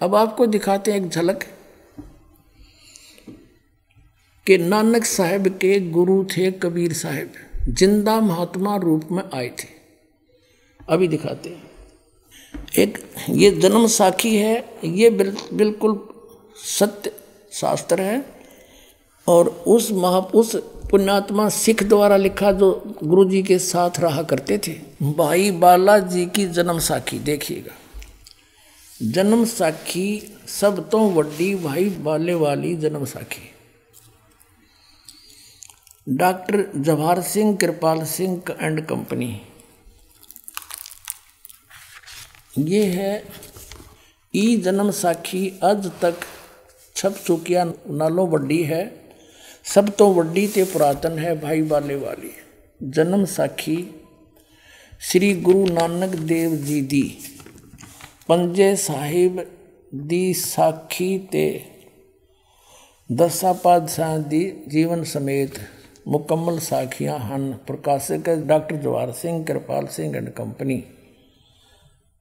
अब 0.00 0.14
आपको 0.14 0.46
दिखाते 0.46 0.92
हैं 0.92 0.98
एक 0.98 1.08
झलक 1.08 1.44
कि 4.46 4.56
नानक 4.58 5.04
साहब 5.04 5.46
के 5.60 5.78
गुरु 5.90 6.24
थे 6.26 6.50
कबीर 6.62 6.92
साहब। 6.92 7.32
ज़िंदा 7.68 8.20
महात्मा 8.20 8.76
रूप 8.76 9.08
में 9.12 9.22
आए 9.34 9.48
थे। 9.58 9.66
अभी 10.88 11.08
दिखाते 11.08 11.50
हैं। 11.50 11.62
एक 12.78 12.98
ये 13.30 13.50
जन्म 13.50 13.86
साखी 13.86 14.36
है 14.36 14.54
ये 14.84 15.10
बिल, 15.10 15.36
बिल्कुल 15.54 15.98
सत्य 16.68 17.12
शास्त्र 17.52 18.00
है। 18.00 18.24
और 19.26 19.48
उस 19.66 19.90
महा 19.92 20.18
उस 20.34 20.54
पुण्यात्मा 20.90 21.48
सिख 21.48 21.82
द्वारा 21.82 22.16
लिखा 22.16 22.52
जो 22.52 22.70
गुरु 23.04 23.24
जी 23.24 23.42
के 23.42 23.58
साथ 23.58 24.00
रहा 24.00 24.22
करते 24.22 24.58
थे 24.58 24.72
भाई 25.12 25.50
बाला 25.58 25.98
जी 25.98 26.24
की 26.26 26.46
जन्म 26.48 26.78
साखी 26.80 27.18
देखिएगा। 27.20 27.74
जन्म 29.00 29.44
साखी, 29.44 30.36
सब 30.48 30.88
तो 30.90 30.98
वड्डी 31.10 31.54
भाई 31.54 31.88
बाले 31.98 32.34
वाली 32.34 32.74
जन्म 32.76 33.04
साखी। 33.04 33.42
Doctor 36.08 36.64
Jawahar 36.76 37.20
Singh, 37.22 37.54
Kripal 37.56 38.02
Singh 38.04 38.42
and 38.60 38.84
company 38.86 39.40
ये 42.58 42.84
है 42.84 43.22
ई 44.34 44.56
जन्म 44.56 44.90
साखी। 44.90 45.48
अज 45.62 45.90
तक 46.02 46.20
छप 46.96 47.22
चुकिया 47.26 47.64
नालों 47.64 48.28
वड्डी 48.28 48.62
है। 48.62 48.82
सब 49.64 49.94
तो 49.96 50.12
वड्डी 50.14 50.46
ते 50.48 50.64
पुरातन 50.64 51.18
है 51.18 51.38
भाई 51.40 51.62
बाले 51.62 51.96
वाली। 51.96 52.32
जन्म 52.82 53.24
साखी 53.28 53.78
श्री 55.00 55.34
गुरु 55.40 55.64
नानक 55.66 56.16
देव 56.26 56.56
जी 56.56 56.80
दी। 56.82 57.04
पंजे 58.29 58.75
साहिब 58.77 59.43
दी 60.05 60.23
साखी 60.35 61.11
ते 61.31 61.45
दसा 63.09 63.53
पातशाह 63.59 64.17
दी 64.29 64.41
जीवन 64.69 65.03
समेत 65.09 65.59
मुकम्मल 66.07 66.57
साखियां 66.61 67.19
ਹਨ 67.21 67.53
ਪ੍ਰਕਾਸ਼ਕ 67.67 68.29
doctor 68.37 68.75
Jawar 68.77 69.11
Singh 69.13 69.43
Kirpal 69.45 69.87
Singh 69.89 70.15
and 70.15 70.29
company 70.31 70.81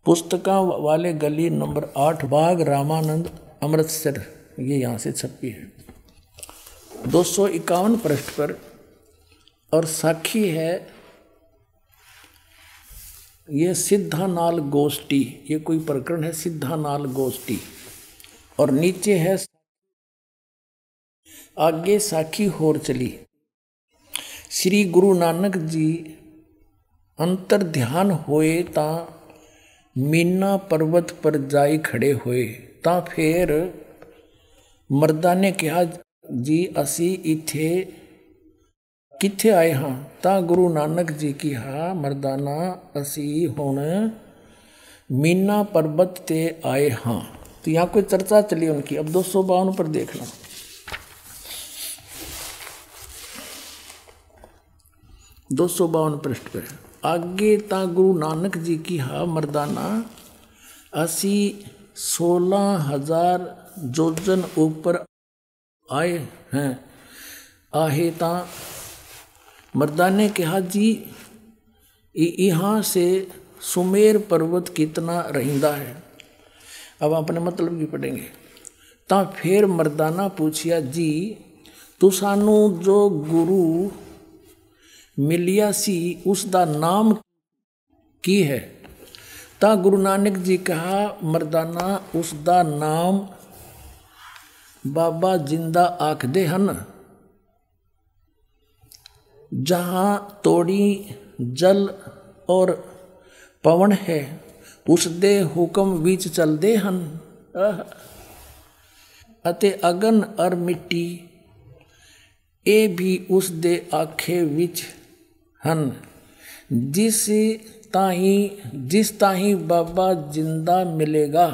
पुस्तकों 0.06 0.82
वाले 0.82 1.12
गली 1.14 1.48
नंबर 1.52 1.84
आठ 1.96 2.24
बाग 2.24 2.60
रामानंद 2.62 3.28
अमृतसर 3.62 4.16
ये 4.60 4.76
यहाँ 4.76 4.98
से 4.98 5.12
छपी 5.12 5.50
है 5.50 7.10
दो 7.10 7.22
सौ 7.24 7.46
इक्यावन 7.58 7.96
पृष्ठ 7.98 8.30
पर 8.30 8.54
और 9.72 9.86
साखी 9.88 10.42
है 10.48 10.72
ये 13.49 13.73
सिद्धानाल 13.73 14.57
गोष्ठी, 14.59 15.19
ये 15.51 15.59
कोई 15.59 15.79
प्रकरण 15.79 16.23
है 16.23 16.31
सिद्धानाल 16.31 17.05
गोष्ठी। 17.05 17.57
और 18.59 18.71
नीचे 18.71 19.13
है 19.17 19.37
आगे 21.59 21.99
साखी 21.99 22.45
होर 22.45 22.77
चली। 22.77 23.19
श्री 24.51 24.83
गुरु 24.85 25.13
नानक 25.13 25.57
जी 25.57 25.93
अंतर 27.19 27.63
ध्यान 27.63 28.11
होए 28.11 28.63
ता 28.63 28.87
मीना 29.95 30.55
पर्वत 30.57 31.11
पर 31.23 31.37
जाई 31.47 31.77
खड़े 31.77 32.11
होए, 32.11 32.43
ता 32.83 32.99
फिर 32.99 33.53
मर्दा 34.91 35.33
ने 35.33 35.51
कहा, 35.51 35.83
जी, 36.31 36.65
असी 36.77 37.13
इथे 37.13 37.69
ਕਿੱਥੇ 39.20 39.50
ਆਏ 39.50 39.72
ਹਾਂ 39.72 39.96
ਤਾਂ 40.22 40.40
ਗੁਰੂ 40.42 40.68
ਨਾਨਕ 40.68 41.10
ਜੀ 41.12 41.32
ਕਿਹਾ 41.32 41.92
ਮਰਦਾਨਾ 41.94 42.78
ਅਸੀਂ 43.00 43.48
ਹੁਣ 43.48 43.80
मीना 45.10 45.56
पर्वत 45.64 46.20
ते 46.28 46.36
आए 46.64 46.88
हाँ 46.96 47.22
तो 47.64 47.70
यहाँ 47.70 47.86
कोई 47.86 48.02
चर्चा 48.04 48.40
चली 48.42 48.68
उनकी 48.68 48.96
अब 48.96 49.08
दो 49.12 49.22
सौ 49.22 49.42
बावन 49.42 49.72
पर 49.72 49.86
देखना 49.88 50.26
दो 55.50 55.66
सौ 55.68 55.88
बावन 55.88 56.16
पृष्ठ 56.18 56.48
पर 56.48 56.68
आगे 57.04 57.56
ता 57.66 57.84
गुरु 57.92 58.16
नानक 58.18 58.56
जी 58.60 58.76
की 58.80 58.96
हा 58.98 59.24
मर्दाना 59.28 59.86
असी 60.96 61.34
सोलह 62.04 62.88
हजार 62.88 63.48
जोजन 63.92 64.44
ऊपर 64.58 65.04
आए 65.88 66.16
हैं 66.52 66.70
आहे 67.78 68.10
ता 68.16 68.32
मर्दा 69.77 70.09
ने 70.09 70.27
कहा, 70.31 70.59
जी 70.59 71.05
यहाँ 72.15 72.81
से 72.83 73.05
सुमेर 73.63 74.17
पर्वत 74.29 74.73
कितना 74.75 75.19
रहिंदा 75.29 75.71
है? 75.71 75.95
अब 77.01 77.13
अपने 77.13 77.39
मतलब 77.39 77.73
भी 77.73 77.85
पढ़ेंगे। 77.85 78.25
तो 79.09 79.23
फिर 79.33 79.65
मर्दाना 79.67 80.27
पूछिया, 80.29 80.79
जी 80.79 81.37
तो 82.01 82.09
सानू 82.11 82.57
जो 82.83 83.09
गुरु 83.09 83.89
मिलिया 85.17 85.71
सी 85.73 86.23
उसका 86.27 86.65
नाम 86.65 87.13
की 88.23 88.41
है? 88.43 88.59
ता 89.61 89.73
गुरु 89.75 89.97
नानक 89.97 90.37
जी 90.39 90.57
कहा, 90.59 91.17
मर्दाना 91.23 91.87
उसका 92.15 92.61
नाम 92.65 93.25
बाबा 94.85 95.35
ज़िंदा 95.37 95.83
आखते 95.83 96.45
हैं 96.45 96.59
जहाँ 99.57 100.39
तोड़ी 100.43 101.15
जल 101.41 101.87
और 102.49 102.71
पवन 103.63 103.91
है 103.91 104.19
उस 104.85 105.07
दे 105.17 105.39
हुक्म 105.55 105.97
बीच 106.03 106.27
चल 106.27 106.57
दे 106.57 106.75
हन 106.75 106.99
अते 109.45 109.71
अगन 109.83 110.21
और 110.39 110.55
मिट्टी, 110.55 111.07
ए 112.65 112.87
भी 112.87 113.17
उस 113.31 113.49
दे 113.57 113.75
आखे 113.93 114.41
विच 114.45 114.83
हन। 115.61 115.91
जिस 116.71 117.27
ताही 117.93 118.51
जिस 118.73 119.17
ताही 119.19 119.53
बाबा 119.55 120.13
ज़िंदा 120.31 120.83
मिलेगा, 120.85 121.49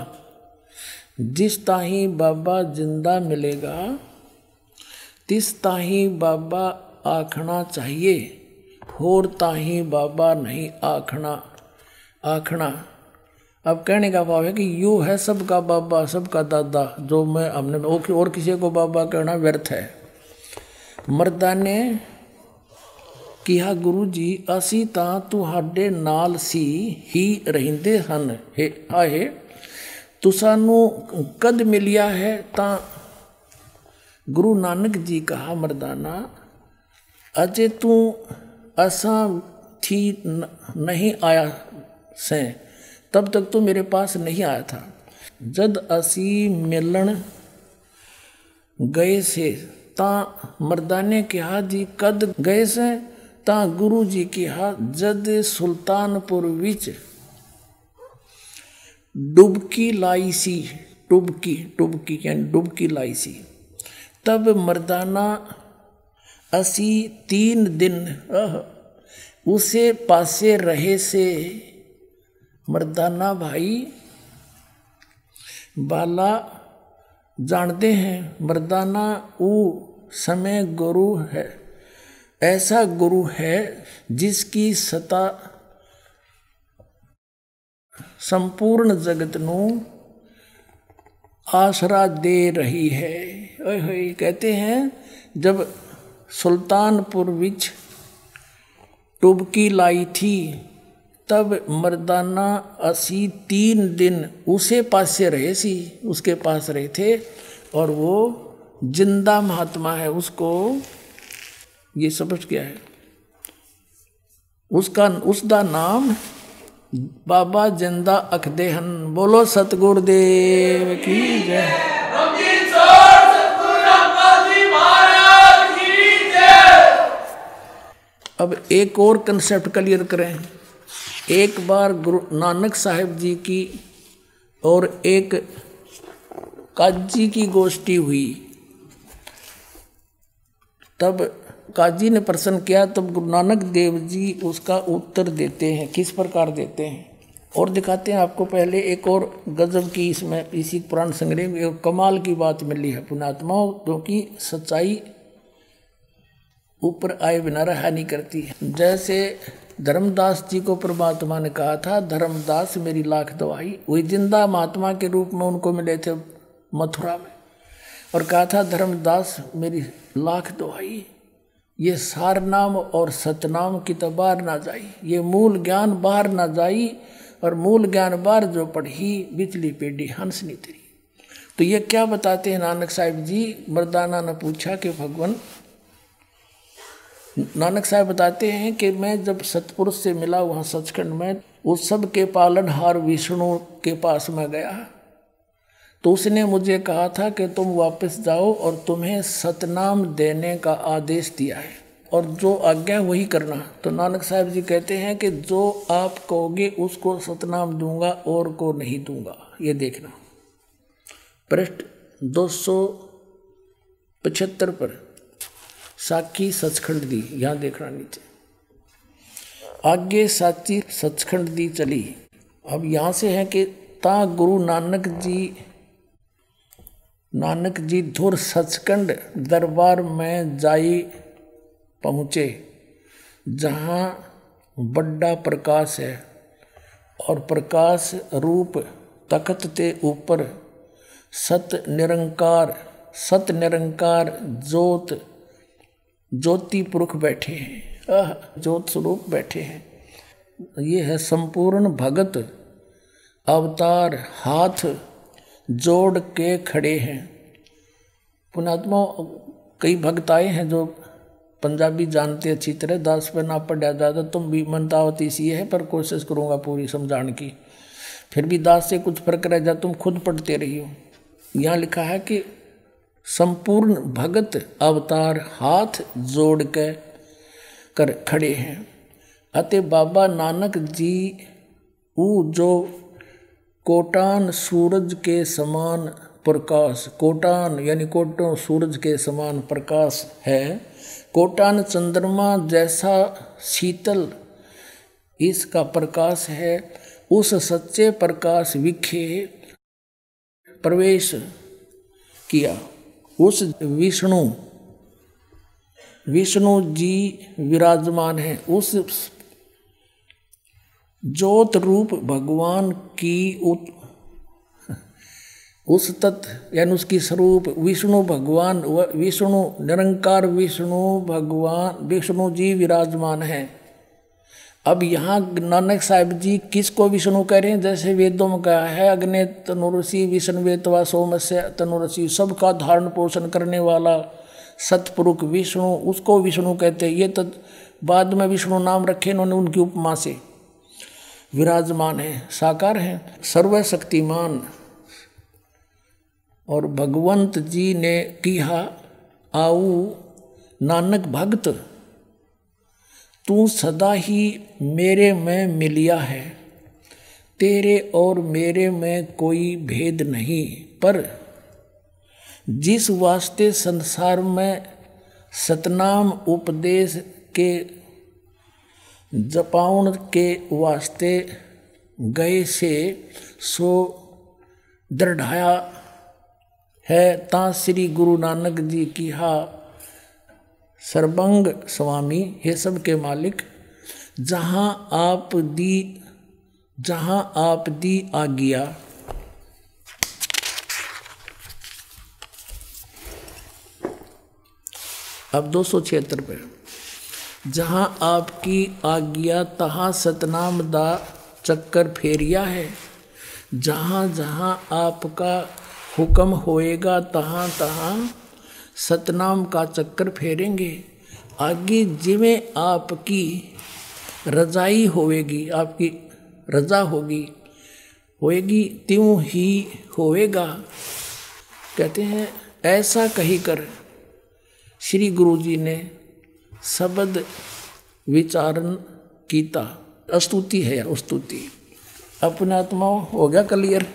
जिस 1.20 1.66
ताही 1.66 2.08
बाबा 2.08 2.62
ज़िंदा 2.74 3.20
मिलेगा, 3.20 3.76
तिस 5.30 5.62
ताही 5.64 6.08
बाबा 6.20 6.66
ਤਾਹੀ 7.05 7.11
ਬਾਬਾ 7.11 7.19
ਆਖਣਾ 7.19 7.63
ਚਾਹੀਏ 7.63 8.31
ਹੋਰ 9.01 9.27
ताही 9.43 9.83
बाबा 9.83 10.29
नहीं 10.35 10.63
आखना 10.85 11.33
आखना 12.25 12.67
अब 13.65 13.83
कहने 13.87 14.11
का 14.11 14.23
भाव 14.25 14.45
है 14.45 14.53
कि 14.53 14.85
यू 14.85 14.99
है 15.01 15.17
सबका 15.17 15.61
बाबा 15.61 16.05
सबका 16.05 16.43
दादा 16.43 16.83
जो 17.01 17.25
मैं 17.25 17.51
हमने 17.51 17.79
और 18.13 18.29
किसी 18.29 18.57
को 18.57 18.71
बाबा 18.71 19.05
कहना 19.05 19.35
व्यर्थ 19.35 19.73
है 19.73 19.83
मर्दा 21.13 21.55
ने 21.55 21.99
ਕਿਹਾ 23.45 23.73
ਗੁਰੂ 23.75 24.05
ਜੀ 24.05 24.45
ਅਸੀਂ 24.59 24.87
ਤਾਂ 24.87 25.21
ਤੁਹਾਡੇ 25.21 25.89
ਨਾਲ 25.91 26.37
ਸੀ 26.37 27.03
ਹੀ 27.17 27.41
ਰਹਿੰਦੇ 27.49 27.99
ਹਨ 28.01 28.37
ਹੈ 28.61 28.71
ਆਏ 28.95 29.31
ਤੁਸਾਂ 30.21 30.57
ਨੂੰ 30.57 31.07
ਕਦ 31.41 31.63
ਮਿਲਿਆ 31.63 32.11
ਹੈ 32.11 32.45
ਤਾਂ 32.57 32.79
ਗੁਰੂ 34.31 34.55
ਨਾਨਕ 34.61 34.99
ਜੀ 34.99 35.21
ਕਹਾ 35.21 35.55
ਮਰਦਾਨਾ 35.55 36.29
अजय 37.36 37.68
तू 37.68 37.94
असां 38.78 39.40
थी 39.84 40.24
नहीं 40.26 41.14
आया 41.24 41.46
से, 42.18 42.56
तब 43.14 43.30
तक 43.30 43.50
तू 43.54 43.62
मेरे 43.62 43.82
पास 43.82 44.18
नहीं 44.18 44.44
आया 44.44 44.62
था। 44.62 44.82
जद 45.44 45.78
असी 45.92 46.48
मिलन 46.48 47.24
गए 48.80 49.22
से, 49.22 49.52
ता 49.98 50.12
मर्दाने 50.62 51.22
के 51.24 51.42
जी 51.62 51.88
कद 52.00 52.34
गए 52.40 52.66
से, 52.66 52.96
ता 53.48 53.66
गुरु 53.68 54.04
जी 54.06 54.24
कहा 54.26 54.56
हा 54.56 54.76
जद 54.92 55.42
सुल्तानपुर 55.42 56.46
विच 56.46 56.90
डुबकी 59.16 59.92
लाई 59.92 60.32
सी, 60.32 60.56
डुबकी 61.10 61.56
डुबकी, 61.78 62.20
यानी 62.26 62.44
डुबकी 62.44 62.88
लाई 62.88 63.14
सी, 63.14 63.34
तब 64.26 64.50
मर्दाना 64.58 65.26
असी 66.54 67.08
तीन 67.30 67.66
दिन 67.78 67.96
उसे 69.46 69.92
पासे 70.10 70.56
रहे 70.58 70.98
से, 70.98 71.28
मर्दाना 72.68 73.34
भाई, 73.34 73.88
बाला 75.80 76.32
जानते 77.40 77.92
हैं, 77.94 78.36
मर्दाना 78.42 79.06
वो 79.42 79.56
समय 80.16 80.64
गुरु 80.74 81.16
है, 81.32 81.48
ऐसा 82.42 82.84
गुरु 82.84 83.24
है 83.32 83.86
जिसकी 84.12 84.74
सता 84.74 85.26
संपूर्ण 88.20 89.00
जगत 89.02 89.38
ਨੂੰ 89.38 89.86
आसरा 91.48 92.06
दे 92.08 92.50
रही 92.50 92.88
है। 92.90 93.18
ओए 93.62 94.14
कहते 94.20 94.54
हैं, 94.54 94.92
जब 95.38 95.66
सुल्तानपुर 96.34 97.30
विच 97.32 97.70
टुबकी 99.22 99.70
लाई 99.70 100.06
थी, 100.06 100.38
तब 101.30 101.66
मर्दाना 101.70 102.46
असी 102.82 103.28
तीन 103.50 103.96
दिन 103.96 104.30
उसे 104.48 104.82
पास 104.82 105.10
से 105.10 105.30
रहे 105.30 105.54
सी, 105.56 106.00
उसके 106.06 106.34
पास 106.36 106.70
रहे 106.70 106.88
थे, 106.88 107.16
और 107.76 107.92
वो 107.92 108.16
ज़िंदा 108.84 109.40
महात्मा 109.42 109.94
है, 109.96 110.10
उसको 110.12 110.52
ये 111.96 112.10
समझ 112.10 112.46
गया 112.46 112.62
है। 112.62 112.76
उसका 114.72 115.08
उसका 115.08 115.62
नाम 115.64 116.16
बाबा 117.28 117.68
ज़िंदा 117.70 118.16
अखदेहन 118.34 119.14
बोलो 119.16 119.44
सतगुरुदेव 119.46 120.96
की 121.06 121.40
जय। 121.44 123.22
अब 128.40 128.64
एक 128.72 129.00
और 129.00 129.18
कंसेप्ट 129.18 129.70
क्लियर 129.70 130.04
करें। 130.04 130.40
एक 131.32 131.68
बार 131.68 131.94
गुरु 131.94 132.20
नानक 132.34 132.76
साहिब 132.76 133.18
जी 133.18 133.36
की 133.36 133.80
और 134.64 135.02
एक 135.06 135.50
काजी 136.78 137.30
की 137.30 137.48
गोष्ठी 137.48 137.96
हुई। 137.96 138.48
तब 141.00 141.42
काजी 141.76 142.10
ने 142.10 142.20
प्रश्न 142.20 142.60
किया, 142.60 142.86
तब 142.86 143.14
गुरु 143.14 143.26
नानक 143.26 143.58
देव 143.58 144.00
जी 144.00 144.40
उसका 144.44 144.78
उत्तर 144.78 145.24
देते 145.24 145.74
हैं, 145.74 145.88
किस 145.88 146.12
प्रकार 146.12 146.52
देते 146.52 146.86
हैं? 146.86 147.14
और 147.58 147.70
दिखाते 147.70 148.12
हैं 148.12 148.20
आपको 148.20 148.46
पहले 148.46 148.82
एक 148.82 149.08
और 149.08 149.44
गजब 149.50 149.92
की 149.92 150.10
इसमें, 150.10 150.52
इसी 150.52 150.80
पुराण 150.80 151.12
संग्रह 151.12 151.48
में 151.48 151.78
कमाल 151.78 152.20
की 152.20 152.36
बात 152.36 152.64
मिली 152.64 152.92
है। 152.92 153.04
पुणात्माओं 153.04 153.72
क्योंकि 153.72 154.28
सच्चाई 154.40 155.02
ऊपर 156.84 157.20
आए 157.22 157.40
बिना 157.40 157.64
रहा 157.64 157.90
नहीं 157.90 158.06
करती 158.06 158.52
जैसे 158.64 159.40
धर्मदास 159.82 160.48
जी 160.52 160.60
को 160.60 160.76
परमात्मा 160.76 161.40
ने 161.40 161.50
कहा 161.50 161.78
था, 161.78 162.00
धर्मदास, 162.00 162.78
मेरी 162.78 163.04
लाख 163.04 163.34
दवाई। 163.34 163.80
वही 163.90 164.04
ज़िंदा 164.04 164.48
महात्मा 164.48 164.94
के 164.94 165.08
रूप 165.08 165.32
में 165.34 165.46
उनको 165.46 165.74
मिले 165.74 165.98
थे 165.98 166.14
मथुरा 166.76 167.18
में। 167.18 167.32
और 168.16 168.24
कहा 168.24 168.46
था, 168.46 168.64
धर्मदास, 168.64 169.38
मेरी 169.56 169.82
लाख 170.18 170.52
दवाई। 170.52 171.06
ये 171.80 171.98
सार 171.98 172.42
नाम 172.42 172.78
और 172.78 173.12
सतनाम 173.12 173.80
की 173.80 173.94
तो 173.94 174.10
बाहर 174.10 174.42
ना 174.42 174.58
जाई। 174.58 174.92
ये 175.04 175.22
मूल 175.22 175.64
ज्ञान 175.64 176.02
बाहर 176.02 176.30
ना 176.30 176.48
जाई 176.48 176.98
और 177.44 177.56
मूल 177.56 177.92
ज्ञान 177.92 178.24
बाहर 178.24 178.46
जो 178.46 178.66
पढ़ी, 178.66 179.30
बिचली 179.34 179.72
पेडी 179.72 180.08
हंस 180.08 180.44
नहीं 180.44 180.56
तेरी। 180.56 180.80
तो 181.58 181.64
ये 181.64 181.80
क्या 181.80 182.06
बताते 182.06 182.52
हैं 182.52 182.60
नानक 182.60 182.90
साहिब 182.90 183.24
जी? 183.26 183.66
मर्दाना 183.70 184.22
ने 184.22 184.34
पूछा 184.34 184.76
कि, 184.76 184.90
भगवान 184.90 185.36
नानक 187.40 187.86
साहब 187.86 188.08
बताते 188.08 188.52
हैं 188.52 188.76
कि 188.76 188.92
मैं 188.92 189.24
जब 189.24 189.42
सतपुरुष 189.42 189.96
से 189.96 190.14
मिला 190.14 190.42
वहाँ 190.42 190.64
सचखंड 190.64 191.14
में, 191.14 191.42
उस 191.66 191.90
सब 191.90 192.12
के 192.12 192.26
पालनहार 192.26 192.98
विष्णु 192.98 193.58
के 193.58 193.94
पास 193.94 194.30
में 194.30 194.52
गया। 194.52 194.88
तो 196.04 196.12
उसने 196.12 196.46
मुझे 196.46 196.80
कहा 196.80 197.10
था 197.10 197.30
कि 197.30 197.48
तुम 197.48 197.76
वापस 197.76 198.20
जाओ 198.20 198.54
और 198.54 198.84
तुम्हें 198.88 199.22
सतनाम 199.22 200.06
देने 200.06 200.58
का 200.58 200.74
आदेश 200.74 201.36
दिया 201.38 201.58
है 201.58 201.70
और 202.14 202.26
जो 202.26 202.56
आज्ञा 202.56 203.02
वही 203.02 203.26
करना। 203.26 203.72
तो 203.84 203.90
नानक 203.90 204.24
साहब 204.24 204.50
जी 204.50 204.62
कहते 204.62 204.98
हैं 204.98 205.18
कि 205.18 205.32
जो 205.32 205.86
आप 205.92 206.16
कहोगे, 206.30 206.70
उसको 206.70 207.20
सतनाम 207.20 207.74
दूँगा, 207.74 208.12
और 208.12 208.52
को 208.52 208.74
नहीं 208.74 209.04
दूँगा। 209.04 209.58
ये 209.62 209.74
देखना। 209.74 210.12
पृष्ठ 211.52 211.74
दो 212.24 212.48
सौ 212.48 212.88
पचहत्तर 214.26 214.70
पर। 214.70 215.13
साखी 216.04 216.52
सचखंड 216.52 217.02
दी, 217.02 217.24
यहाँ 217.34 217.58
देखना 217.58 217.90
नीचे। 217.90 218.22
आगे 219.86 220.28
साची 220.28 220.82
सचखंड 220.92 221.50
दी 221.50 221.68
चली। 221.70 222.04
अब 222.66 222.86
यहाँ 222.86 223.12
से 223.12 223.30
है 223.30 223.46
कि 223.46 223.64
ता 224.04 224.24
गुरु 224.36 224.58
नानक 224.66 225.08
जी 225.20 225.56
नानक 227.34 227.80
जी 227.82 228.02
धुर 228.12 228.36
सचखंड 228.38 229.12
दरबार 229.40 230.02
में 230.02 230.58
जाई 230.58 231.00
पहुँचे, 232.04 232.48
जहाँ 233.46 234.04
बड़ा 234.78 235.34
प्रकाश 235.42 236.00
है, 236.00 236.14
और 237.20 237.40
प्रकाश 237.42 238.12
रूप 238.36 238.78
तखत 239.30 239.66
के 239.78 239.92
ऊपर, 240.04 240.44
सत 241.34 241.84
निरंकार 241.90 242.76
सत 243.20 243.52
निरंकार 243.54 244.38
ज्योत 244.42 245.20
ज्योति 246.34 246.82
पुरुष 246.84 247.16
बैठे 247.16 247.54
हैं। 247.54 247.82
आह, 248.12 248.34
ज्योत 248.60 248.90
स्वरूप 248.90 249.30
बैठे 249.30 249.62
हैं। 249.62 249.84
ये 250.80 251.02
है 251.02 251.18
संपूर्ण 251.18 251.90
भगत, 251.96 252.38
अवतार, 253.48 254.16
हाथ, 254.34 254.86
जोड़ 255.70 256.20
के 256.20 256.58
खड़े 256.64 256.98
हैं। 257.00 257.20
पुणात्मा 258.54 259.06
कई 259.82 259.96
भक्त 259.96 260.32
आए 260.32 260.48
हैं 260.48 260.68
जो 260.70 260.86
पंजाबी 261.64 262.06
जानते 262.06 262.50
अच्छी 262.50 262.74
तरह, 262.74 262.98
दास 262.98 263.32
पे 263.36 263.42
ना 263.42 263.58
पढ़ा 263.60 263.92
ज़्यादा 263.92 264.22
तुम 264.24 264.50
भी 264.52 264.64
मनतावत 264.64 265.22
इसी 265.22 265.48
है, 265.50 265.66
पर 265.66 265.84
कोशिश 265.86 266.24
करूँगा 266.24 266.58
पूरी 266.58 266.88
समझाने 266.88 267.32
की। 267.32 267.52
फिर 268.34 268.46
भी 268.46 268.58
दास 268.58 268.90
से 268.90 269.00
कुछ 269.00 269.20
फ़र्क 269.20 269.48
रह 269.48 269.60
जा 269.60 269.74
तुम 269.76 269.94
खुद 269.94 270.20
पढ़ते 270.20 270.58
रही 270.58 270.78
हो 270.78 270.90
यहाँ 271.56 271.78
लिखा 271.78 272.02
है 272.02 272.20
कि 272.20 272.44
संपूर्ण 273.26 273.94
भगत 273.96 274.78
अवतार 274.82 275.38
हाथ 275.52 276.02
जोड़ 276.18 276.64
के 276.64 276.94
कर 277.96 278.12
खड़े 278.12 278.54
हैं। 278.54 278.88
अतः 279.54 279.82
बाबा 279.82 280.28
नानक 280.28 280.78
जी, 280.78 281.48
ऊ 282.18 282.52
जो 282.52 283.00
कोटान 283.86 284.52
सूरज 284.52 285.14
के 285.14 285.46
समान 285.46 286.08
प्रकाश, 286.46 287.08
कोटान 287.20 287.80
यानी 287.80 288.06
कोटों 288.06 288.56
सूरज 288.56 288.98
के 288.98 289.18
समान 289.18 289.60
प्रकाश 289.60 290.32
है। 290.46 290.82
कोटान 291.34 291.84
चंद्रमा 291.84 292.58
जैसा 292.58 293.16
शीतल 293.62 294.34
इसका 295.40 295.84
प्रकाश 295.84 296.50
है। 296.50 296.94
उस 297.32 297.54
सच्चे 297.54 298.12
प्रकाश 298.12 298.76
विखे 298.76 299.46
प्रवेश 300.84 301.32
किया। 302.50 302.78
उस 303.44 303.64
विष्णु 303.82 304.50
विष्णु 306.30 306.82
जी 306.96 307.40
विराजमान 307.60 308.40
है। 308.40 308.58
उस 308.70 308.92
ज्योत 311.24 311.76
रूप 311.78 312.14
भगवान 312.14 312.92
की 312.92 313.60
उत, 313.64 313.86
उस 315.88 316.20
तत्व 316.22 316.78
यानी 316.78 316.92
उसकी 316.92 317.20
स्वरूप 317.20 317.68
विष्णु 317.78 318.22
भगवान 318.24 318.82
विष्णु 319.16 319.64
निरंकार 319.82 320.46
विष्णु 320.48 321.22
भगवान 321.22 322.06
विष्णु 322.08 322.50
जी 322.52 322.74
विराजमान 322.74 323.42
है। 323.42 323.83
अब 324.86 325.04
यहाँ 325.04 325.56
नानक 325.60 326.02
साहब 326.02 326.40
जी 326.40 326.58
किसको 326.58 327.10
विष्णु 327.10 327.44
कह 327.44 327.60
रहे 327.60 327.72
हैं? 327.72 327.82
जैसे 327.82 328.14
वेदों 328.14 328.48
में 328.48 328.62
कहा 328.62 328.86
है, 328.86 329.10
अग्नि 329.10 329.46
तनुरसी 329.46 330.26
विष्णु 330.26 330.62
वेतवा 330.62 331.04
सोमस्य, 331.04 331.62
तनुरसी, 331.80 332.28
सबका 332.28 332.72
धारण 332.72 333.08
पोषण 333.08 333.48
करने 333.48 333.80
वाला 333.80 334.36
सतपुरुष 334.80 335.44
विष्णु, 335.44 335.96
उसको 335.96 336.40
विष्णु 336.40 336.74
कहते 336.74 337.06
हैं। 337.06 337.14
ये 337.14 337.28
तो 337.28 337.46
बाद 338.04 338.34
में 338.34 338.48
विष्णु 338.48 338.80
नाम 338.80 339.06
रखे 339.06 339.30
इन्होंने 339.30 339.52
उनकी 339.52 339.80
उपमा 339.80 340.16
से। 340.16 340.38
विराजमान 341.56 342.20
है, 342.20 342.48
साकार 342.52 342.98
है, 342.98 343.22
सर्वशक्तिमान। 343.44 344.64
और 346.70 346.88
भगवंत 346.88 347.60
जी 347.60 347.94
ने 347.94 348.22
किया 348.22 348.94
आऊ 349.56 350.12
नानक 350.84 351.20
भक्त 351.20 351.90
तू 353.48 353.68
सदा 353.68 354.12
ही 354.14 354.60
मेरे 354.82 355.34
में 355.34 355.68
मिलिया 355.68 356.18
है। 356.18 356.42
तेरे 357.60 357.98
और 358.16 358.40
मेरे 358.40 358.90
में 358.90 359.34
कोई 359.34 359.76
भेद 359.76 360.22
नहीं, 360.22 360.66
पर 361.00 361.24
जिस 362.70 363.10
वास्ते 363.10 363.72
संसार 363.72 364.42
में 364.42 364.86
सतनाम 365.54 366.32
उपदेश 366.48 367.16
के 367.60 367.86
जपाउन 369.34 370.12
के 370.34 370.54
वास्ते 370.72 371.58
गए 372.20 372.64
से 372.64 372.94
सो 373.60 373.90
दृढ़ाया 375.14 375.94
है, 377.10 377.38
ता 377.38 377.72
श्री 377.72 378.08
गुरु 378.08 378.38
नानक 378.38 378.80
जी 378.80 379.06
की 379.06 379.30
हा 379.30 379.56
सर्वंग 381.04 381.68
स्वामी 381.88 382.62
ये 382.66 382.76
सब 382.78 383.02
के 383.02 383.16
मालिक, 383.16 383.62
जहाँ 384.40 385.10
आप 385.14 385.56
दी, 385.56 386.22
जहाँ 387.00 387.54
आप 387.58 387.90
दी 387.90 388.32
आज्ञा। 388.36 388.96
अब 395.54 395.72
दो 395.72 395.84
सौ 395.84 396.02
छिहत्तर 396.02 396.42
पे। 396.42 396.58
जहाँ 397.72 398.18
आपकी 398.22 399.00
आज्ञा, 399.06 399.64
तहाँ 399.64 400.12
सतनाम 400.12 400.82
दा 400.82 401.28
चक्कर 401.66 402.08
फेरिया 402.08 402.64
है। 402.64 402.90
जहाँ 403.74 404.28
जहाँ 404.28 404.88
आपका 404.92 405.70
हुक्म 406.20 406.50
होएगा, 406.50 407.20
तहाँ 407.20 407.70
तहाँ 407.70 408.30
सतनाम 408.96 409.64
का 409.66 409.86
चक्कर 409.86 410.30
फेरेंगे। 410.30 411.04
आगे 411.60 412.04
जिमें 412.06 412.74
आपकी 412.78 413.74
रजाई 414.48 415.06
होएगी 415.06 415.68
आपकी 415.70 416.12
रजा 416.70 417.00
होगी, 417.02 417.48
होएगी 418.42 418.84
त्यों 419.08 419.42
ही 419.42 419.88
होएगा। 420.18 420.66
कहते 421.98 422.22
हैं, 422.22 422.48
ऐसा 422.86 423.28
कही 423.28 423.58
कर 423.60 423.88
श्री 425.02 425.30
गुरु 425.32 425.58
जी 425.58 425.76
ने 425.78 425.96
शब्द 426.84 427.44
विचारण 428.28 428.96
कीता। 429.50 429.86
स्तुति 430.34 430.82
है 430.82 430.98
यार 430.98 431.16
स्तुति 431.16 431.62
अपने 432.44 432.76
आत्मा 432.76 433.06
हो 433.06 433.48
गया 433.48 433.64
क्लियर 433.64 434.06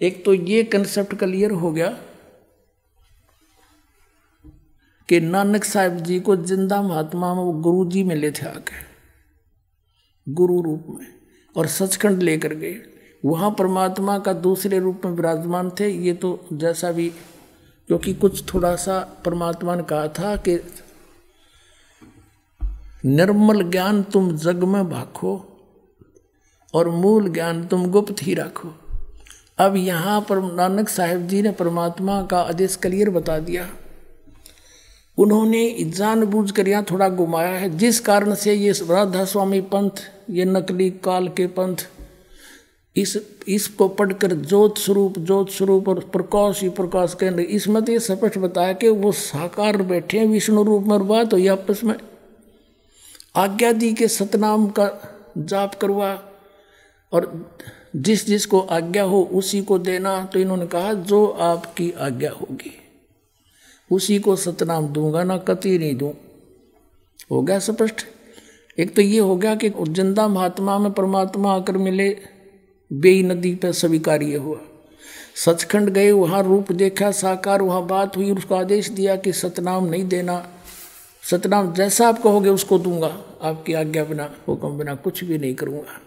एक 0.00 0.24
तो 0.24 0.34
ये 0.34 0.62
कंसेप्ट 0.64 1.14
क्लियर 1.14 1.50
हो 1.50 1.70
गया। 1.72 1.96
कि 5.08 5.20
नानक 5.20 5.64
साहब 5.64 5.96
जी 5.96 6.20
को 6.20 6.36
ज़िंदा 6.36 6.82
महात्मा 6.82 7.34
में 7.34 7.42
वो 7.42 7.52
गुरु 7.52 7.90
जी 7.90 8.04
मिले 8.04 8.30
थे 8.30 8.46
आके, 8.46 8.74
गुरु 10.32 10.60
रूप 10.62 10.86
में, 10.88 11.06
और 11.56 11.66
सचखंड 11.66 12.22
लेकर 12.22 12.54
गए। 12.54 12.76
वहाँ 13.24 13.50
परमात्मा 13.50 14.18
का 14.18 14.32
दूसरे 14.32 14.78
रूप 14.78 15.02
में 15.04 15.12
विराजमान 15.12 15.70
थे। 15.70 15.88
ये 15.88 16.12
तो 16.12 16.48
जैसा 16.52 16.92
भी, 16.92 17.08
क्योंकि 17.88 18.14
कुछ 18.14 18.54
थोड़ा 18.54 18.76
सा 18.76 18.98
परमात्मा 19.24 19.76
ने 19.76 19.82
कहा 19.82 20.08
था 20.08 20.36
कि, 20.36 20.58
निर्मल 23.04 23.62
ज्ञान 23.70 24.02
तुम 24.02 24.36
जग 24.36 24.64
में 24.64 24.88
भाखो, 24.90 25.52
और 26.74 26.90
मूल 26.90 27.28
ज्ञान 27.28 27.66
तुम 27.66 27.86
गुप्त 27.86 28.22
ही 28.22 28.34
रखो। 28.34 28.74
अब 29.58 29.76
यहाँ 29.76 30.20
पर 30.20 30.54
नानक 30.54 30.88
साहेब 30.88 31.26
जी 31.26 31.42
ने 31.42 31.50
परमात्मा 31.52 32.22
का 32.22 32.40
आदेश 32.40 32.76
क्लियर 32.76 33.10
बता 33.10 33.38
दिया। 33.38 33.68
उन्होंने 35.18 35.68
जानबूझ 35.96 36.50
कर 36.50 36.68
यहाँ 36.68 36.84
थोड़ा 36.90 37.08
घुमाया 37.08 37.50
है। 37.50 37.76
जिस 37.78 38.00
कारण 38.00 38.34
से 38.34 38.54
ये 38.54 38.72
राधा 38.82 39.24
स्वामी 39.24 39.60
पंथ, 39.60 39.90
ये 40.30 40.44
नकली 40.44 40.90
काल 41.04 41.28
के 41.28 41.46
पंथ, 41.48 41.86
इस 42.96 43.16
इसको 43.48 43.88
पढ़कर 43.88 44.34
ज्योत 44.34 44.78
स्वरूप 44.78 45.18
ज्योत 45.18 45.50
स्वरूप 45.50 45.88
और 45.88 45.98
प्रकाश 46.12 46.62
ही 46.62 46.68
प्रकाश 46.68 47.16
केंद्र, 47.20 47.40
इसमें 47.40 47.82
तो 47.84 47.92
ये 47.92 47.98
स्पष्ट 48.00 48.38
बताया 48.38 48.72
कि 48.72 48.88
वो 48.88 49.12
साकार 49.12 49.82
बैठे 49.82 50.18
हैं 50.18 50.26
विष्णु 50.26 50.62
रूप 50.62 50.84
में 50.84 51.06
बात 51.08 51.32
हुई 51.32 51.46
आपस 51.46 51.84
में। 51.84 51.94
आज्ञा 53.36 53.72
दी 53.72 53.92
के 53.94 54.08
सतनाम 54.08 54.66
का 54.68 54.90
जाप 55.38 55.74
करवा 55.74 56.12
और 57.12 57.50
जिस 57.96 58.26
जिस 58.26 58.46
को 58.46 58.60
आज्ञा 58.60 59.02
हो 59.02 59.22
उसी 59.32 59.60
को 59.62 59.78
देना। 59.78 60.24
तो 60.24 60.38
इन्होंने 60.38 60.66
कहा, 60.66 60.92
जो 60.92 61.26
आपकी 61.26 61.90
आज्ञा 62.00 62.30
होगी। 62.30 62.72
उसी 63.90 64.18
को 64.18 64.36
सतनाम 64.36 64.88
दूँगा, 64.88 65.24
ना 65.24 65.36
कति 65.38 65.78
नहीं 65.78 65.96
दूँ। 65.96 66.12
हो 67.30 67.42
गया 67.42 67.58
स्पष्ट? 67.58 68.06
एक 68.78 68.94
तो 68.96 69.02
ये 69.02 69.18
हो 69.18 69.36
गया 69.36 69.54
कि 69.54 69.70
ज़िंदा 69.70 70.28
महात्मा 70.28 70.78
में 70.78 70.92
परमात्मा 70.92 71.54
आकर 71.54 71.76
मिले, 71.76 72.08
बेई 72.92 73.22
नदी 73.22 73.54
पर 73.54 73.72
स्वीकार्य 73.72 74.36
हुआ। 74.36 74.58
सचखंड 75.36 75.90
गए, 75.90 76.10
वहाँ 76.10 76.42
रूप 76.42 76.72
देखा, 76.72 77.10
साकार 77.10 77.62
वहाँ 77.62 77.86
बात 77.86 78.16
हुई, 78.16 78.30
उसको 78.30 78.54
आदेश 78.54 78.88
दिया 78.88 79.16
कि 79.16 79.32
सतनाम 79.32 79.86
नहीं 79.86 80.08
देना। 80.08 80.48
सतनाम 81.30 81.72
जैसा 81.72 82.08
आप 82.08 82.22
कहोगे, 82.22 82.50
उसको 82.50 82.78
दूँगा। 82.78 83.16
आपकी 83.42 83.72
आज्ञा 83.72 84.04
बिना, 84.04 84.30
हुक्म 84.48 84.78
बिना 84.78 84.94
कुछ 84.94 85.24
भी 85.24 85.38
नहीं 85.38 85.54
करूँगा। 85.54 86.05